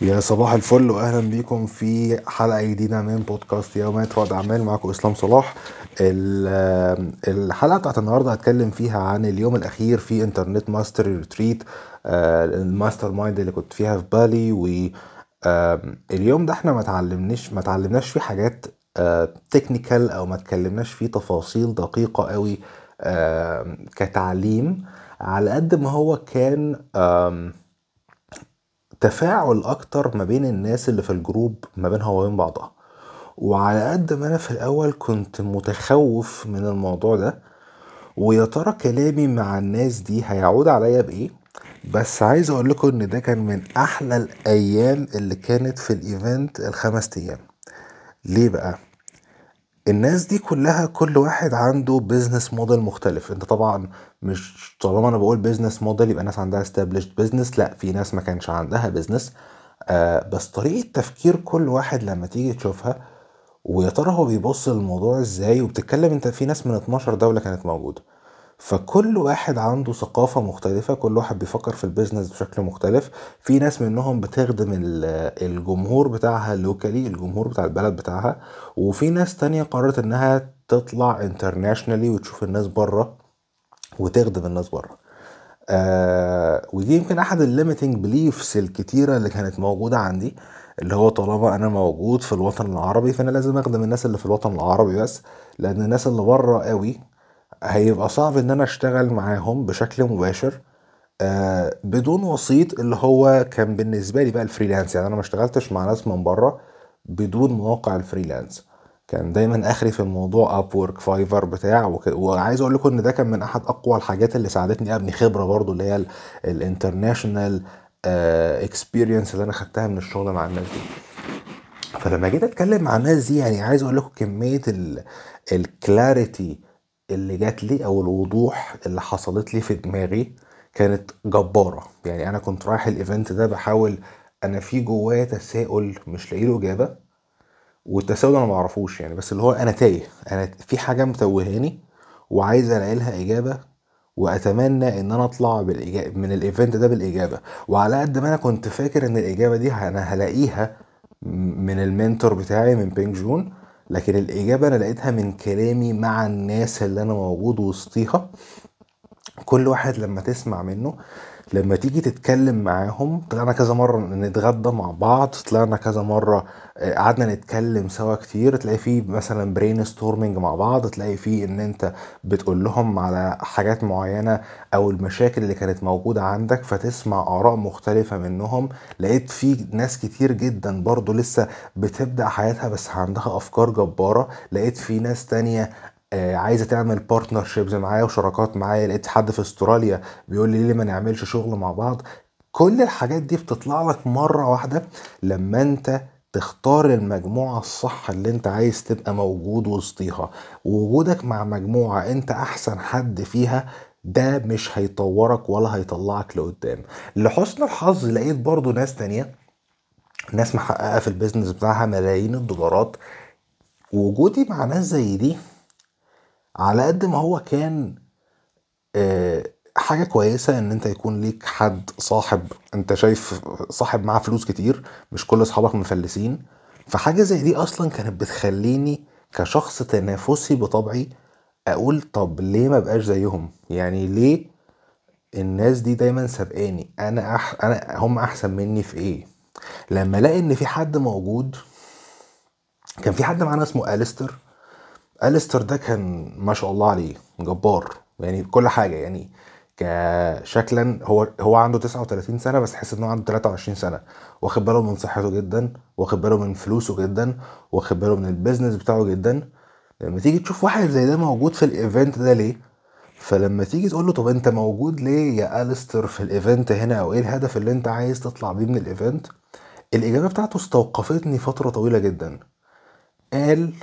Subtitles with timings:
[0.00, 5.14] يا صباح الفل واهلا بيكم في حلقة جديدة من بودكاست يوميات رائد اعمال معكم اسلام
[5.14, 5.54] صلاح.
[6.00, 11.62] ال- الحلقة بتاعت النهارده هتكلم فيها عن اليوم الأخير في Internet Master retreat
[12.06, 14.66] ال mastermind اللي كنت فيها في بالي و
[16.10, 18.66] اليوم ده إحنا ما اتعلمناش ما اتعلمناش فيه حاجات
[19.50, 22.58] technical أو ما اتكلمناش فيه تفاصيل دقيقة قوي
[23.96, 24.84] كتعليم
[25.20, 26.76] على قد ما هو كان
[29.00, 32.72] تفاعل أكتر ما بين الناس اللي في الجروب ما بينها وبين بعضها.
[33.36, 37.38] وعلى قد ما أنا في الأول كنت متخوف من الموضوع ده
[38.16, 41.30] ويا ترى كلامي مع الناس دي هيعود عليا بإيه؟
[41.94, 46.60] بس عايز أقول لكم إن ده كان من أحلى الأيام اللي كانت في ال event
[46.60, 47.38] الخمس أيام.
[48.24, 48.78] ليه بقى؟
[49.90, 53.32] الناس دي كلها كل واحد عنده business model مختلف.
[53.32, 53.88] انت طبعا
[54.22, 58.20] مش طالما أنا بقول business model يبقى ناس عندها established business لا في ناس ما
[58.20, 59.32] كانش عندها business
[59.88, 63.06] آه بس طريقة تفكير كل واحد لما تيجي تشوفها
[63.64, 68.02] ويا ترى هو بيبص للموضوع إزاي؟ وبتتكلم أنت في ناس من 12 دولة كانت موجودة.
[68.62, 73.10] فكل واحد عنده ثقافة مختلفة كل واحد بيفكر في ال business بشكل مختلف.
[73.40, 75.04] في ناس منهم بتخدم ال-
[75.42, 78.40] الجمهور بتاعها locally الجمهور بتاع البلد بتاعها.
[78.76, 83.16] وفي ناس تانية قررت إنها تطلع internationally وتشوف الناس بره
[83.98, 84.98] وتخدم الناس بره.
[85.68, 90.36] آه ودي يمكن أحد ال limiting beliefs الكتيرة اللي كانت موجودة عندي
[90.82, 94.52] اللي هو طالما أنا موجود في الوطن العربي فأنا لازم أخدم الناس اللي في الوطن
[94.54, 95.22] العربي بس
[95.58, 97.00] لأن الناس اللي بره قوي
[97.62, 100.60] هيبقى صعب إن أنا أشتغل معاهم بشكل مباشر
[101.20, 104.94] آه بدون وسيط اللي هو كان بالنسبة لي بقى ال freelance.
[104.94, 106.60] يعني أنا ما اشتغلتش مع ناس من بره
[107.04, 108.66] بدون مواقع ال freelance.
[109.08, 112.06] كان دايما أخري في الموضوع Upwork Fiverr بتاع وك...
[112.06, 115.72] وعايز أقول لكم إن ده كان من أحد أقوى الحاجات اللي ساعدتني أبني خبرة برضو
[115.72, 116.04] اللي هي
[116.44, 117.62] ال international
[118.04, 120.80] experience اللي أنا خدتها من الشغل مع الناس دي.
[121.98, 124.60] فلما جيت أتكلم مع الناس دي يعني عايز أقول لكم كمية
[125.52, 126.69] ال clarity
[127.10, 130.32] اللي جات لي أو الوضوح اللي حصلت لي في دماغي
[130.74, 131.84] كانت جبارة.
[132.04, 133.98] يعني أنا كنت رايح ال event ده بحاول
[134.44, 136.96] أنا في جوايا تساؤل مش لاقي له إجابة
[137.86, 140.02] والتساؤل أنا ما أعرفوش يعني بس اللي هو أنا تايه
[140.32, 141.80] أنا في حاجة متوهاني
[142.30, 143.58] وعايز الاقي لها إجابة
[144.16, 145.62] وأتمنى إن أنا أطلع
[146.14, 147.38] من ال event ده بالإجابة.
[147.68, 150.76] وعلى قد ما أنا كنت فاكر إن الإجابة دي أنا هلاقيها
[151.22, 153.52] من ال mentor بتاعي من بينج جون
[153.90, 158.30] لكن الإجابة أنا لقيتها من كلامي مع الناس اللي أنا موجود وسطيها.
[159.44, 160.94] كل واحد لما تسمع منه
[161.52, 166.44] لما تيجي تتكلم معاهم طلعنا كذا مرة نتغدى مع بعض طلعنا كذا مرة
[166.76, 171.60] آه، قعدنا نتكلم سوا كتير تلاقي فيه مثلا brain storming مع بعض تلاقي فيه إن
[171.60, 171.92] أنت
[172.24, 174.40] بتقول لهم على حاجات معينة
[174.74, 178.68] أو المشاكل اللي كانت موجودة عندك فتسمع آراء مختلفة منهم.
[179.00, 184.28] لقيت فيه ناس كتير جدا برضو لسه بتبدأ حياتها بس عندها أفكار جبارة.
[184.52, 185.70] لقيت فيه ناس تانية
[186.12, 190.84] آه، عايزة تعمل partnerships معايا وشراكات معايا لقيت حد في استراليا بيقول لي ليه ما
[190.84, 192.02] نعملش شغل مع بعض؟
[192.52, 194.82] كل الحاجات دي بتطلع لك مرة واحدة
[195.22, 200.30] لما انت تختار المجموعة الصح اللي انت عايز تبقى موجود وسطيها.
[200.64, 203.68] ووجودك مع مجموعة انت أحسن حد فيها
[204.04, 206.82] ده مش هيطورك ولا هيطلعك لقدام.
[207.16, 209.34] لحسن الحظ لقيت برضو ناس تانية
[210.32, 212.96] ناس محققة في البيزنس بتاعها ملايين الدولارات.
[213.92, 215.36] وجودي مع ناس زي دي
[216.56, 217.94] على قد ما هو كان
[218.96, 219.44] آه،
[219.76, 223.40] حاجة كويسة إن أنت يكون ليك حد صاحب أنت شايف
[223.70, 226.42] صاحب معاه فلوس كتير مش كل أصحابك مفلسين.
[226.86, 231.08] فحاجة زي دي أصلا كانت بتخليني كشخص تنافسي بطبعي
[231.68, 234.46] أقول طب ليه ما بقاش زيهم؟ يعني ليه
[235.34, 237.64] الناس دي دايما سابقاني؟ أنا أح...
[237.64, 239.26] أنا هم أحسن مني في إيه؟
[239.90, 241.56] لما ألاقي إن في حد موجود
[243.02, 244.34] كان في حد معانا اسمه أليستر.
[245.24, 249.30] أليستر ده كان ما شاء الله عليه جبار يعني كل حاجة يعني
[249.76, 254.00] كشكلا هو هو عنده 39 سنة بس تحس إنه عنده 23 سنة.
[254.42, 257.38] واخد باله من صحته جدا واخد باله من فلوسه جدا
[257.72, 259.48] واخد باله من ال business بتاعه جدا.
[260.00, 262.60] لما تيجي تشوف واحد زي ده موجود في ال event ده ليه؟
[263.18, 267.12] فلما تيجي تقول له طب أنت موجود ليه يا أليستر في ال event هنا؟ أو
[267.12, 269.26] إيه الهدف اللي أنت عايز تطلع بيه من ال event؟
[269.94, 272.38] الإجابة بتاعته استوقفتني فترة طويلة جدا.
[273.32, 273.74] قال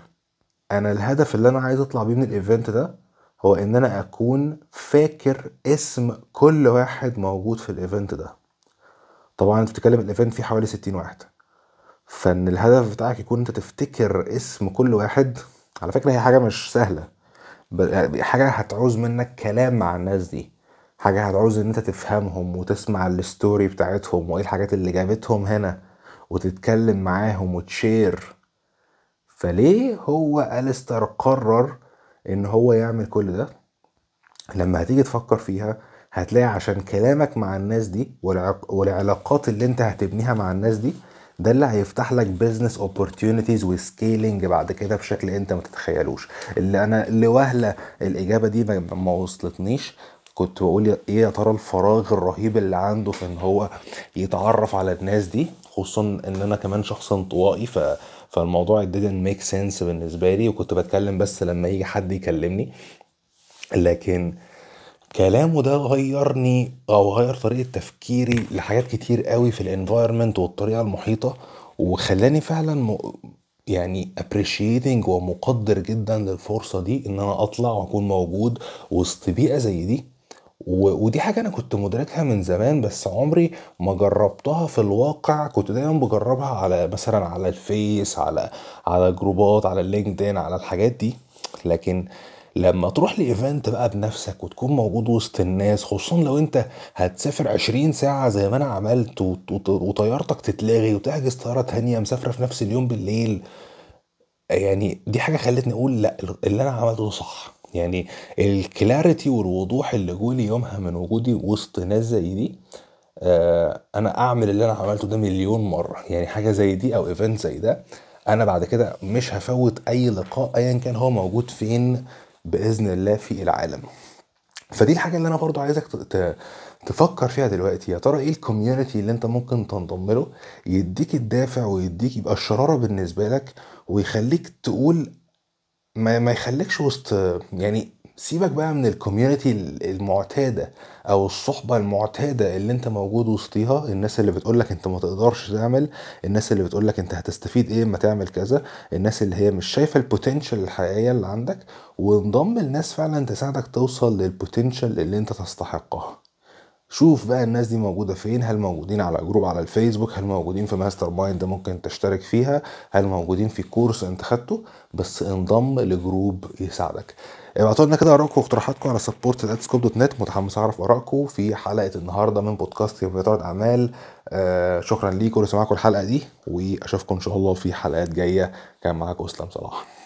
[0.71, 2.95] أنا الهدف اللي أنا عايز أطلع بيه من ال event ده
[3.45, 8.35] هو إن أنا أكون فاكر اسم كل واحد موجود في ال event ده.
[9.37, 11.23] طبعا أنت بتتكلم ال event فيه حوالي 60 واحد.
[12.07, 15.37] فإن الهدف بتاعك يكون أنت تفتكر اسم كل واحد
[15.81, 17.07] على فكرة هي حاجة مش سهلة.
[17.79, 20.51] يعني حاجة هتعوز منك كلام مع الناس دي.
[20.99, 25.81] حاجة هتعوز إن أنت تفهمهم وتسمع ال story بتاعتهم وإيه الحاجات اللي جابتهم هنا
[26.29, 28.36] وتتكلم معاهم و share
[29.37, 31.75] فليه هو أليستر قرر
[32.29, 33.49] إن هو يعمل كل ده؟
[34.55, 35.77] لما هتيجي تفكر فيها
[36.13, 38.11] هتلاقي عشان كلامك مع الناس دي
[38.69, 40.93] والعلاقات اللي أنت هتبنيها مع الناس دي
[41.39, 46.27] ده اللي هيفتح لك business opportunities و scaling بعد كده بشكل أنت ما تتخيلوش.
[46.57, 49.97] اللي أنا لوهله الإجابة دي ما وصلتنيش.
[50.37, 53.69] كنت بقول إيه يا ترى الفراغ الرهيب اللي عنده في إن هو
[54.15, 57.79] يتعرف على الناس دي خصوصا إن أنا كمان شخص انطوائي ف
[58.29, 62.71] فالموضوع didn't make sense بالنسبة لي وكنت بتكلم بس لما يجي حد يكلمني.
[63.75, 64.33] لكن
[65.15, 71.37] كلامه ده غيرني أو غير طريقة تفكيري لحاجات كتير قوي في الانفايرمنت والطريقة المحيطة
[71.77, 72.97] وخلاني فعلا م...
[73.67, 78.59] يعني appreciating ومقدر جدا للفرصه دي إن أنا أطلع وأكون موجود
[78.91, 80.16] وسط بيئة زي دي.
[80.69, 85.47] ودي حاجة أنا كنت مدركها من زمان بس عمري ما جربتها في الواقع.
[85.47, 88.49] كنت دايما بجربها على مثلا على ال Face على
[88.87, 91.15] على جروبات على ال LinkedIn على الحاجات دي.
[91.65, 92.05] لكن
[92.55, 96.65] لما تروح ل event بقى بنفسك وتكون موجود وسط الناس خصوصا لو أنت
[96.95, 99.21] هتسافر 20 ساعة زي ما أنا عملت
[99.69, 103.41] وطيارتك تتلغي وتحجز طيارة تانية مسافرة في نفس اليوم بالليل
[104.49, 107.56] يعني دي حاجة خلتني أقول لأ اللي أنا عملته صح.
[107.73, 108.07] يعني
[108.39, 112.55] ال clarity والوضوح اللي جولي يومها من وجودي وسط ناس زي دي
[113.19, 116.03] آه أنا أعمل اللي أنا عملته ده مليون مرة.
[116.09, 117.83] يعني حاجة زي دي أو event زي ده
[118.27, 122.05] أنا بعد كده مش هفوت أي لقاء ايا كان هو موجود فين
[122.45, 123.81] بإذن الله في العالم.
[124.69, 125.87] فدي الحاجة اللي أنا برضو عايزك
[126.85, 127.91] تفكر فيها دلوقتي.
[127.91, 130.27] يا ترى إيه ال community اللي أنت ممكن تنضم له؟
[130.65, 133.53] يديك الدافع ويديك يبقى الشرارة بالنسبة لك
[133.87, 135.11] ويخليك تقول
[135.97, 137.13] ما, ما يخليكش وسط
[137.53, 139.51] يعني سيبك بقى من ال community
[139.91, 140.73] المعتادة
[141.09, 143.85] أو الصحبة المعتادة اللي أنت موجود وسطيها.
[143.85, 145.89] الناس اللي بتقولك أنت ما تقدرش تعمل
[146.25, 148.63] الناس اللي بتقولك أنت هتستفيد إيه اما تعمل كذا.
[148.93, 151.59] الناس اللي هي مش شايفة ال potential الحقيقية اللي عندك
[151.97, 156.26] وانضم لناس فعلا تساعدك توصل لل potential اللي أنت تستحقها.
[156.89, 160.75] شوف بقى الناس دي موجودة فين هل موجودين على جروب على الفيسبوك هل موجودين في
[160.75, 162.61] mastermind ممكن تشترك فيها
[162.91, 164.63] هل موجودين في كورس انت خدته
[164.93, 167.15] بس انضم لجروب يساعدك.
[167.57, 168.99] ابعتوا لنا كده آرائكم واقتراحاتكم على
[169.97, 173.91] نت متحمس أعرف آرائكم في حلقة النهارده من بودكاست اداره أعمال.
[174.29, 178.51] آه شكرا ليكم لسماعكم الحلقة دي وأشوفكم إن شاء الله في حلقات جاية.
[178.81, 179.96] كان معاكم إسلام صلاح.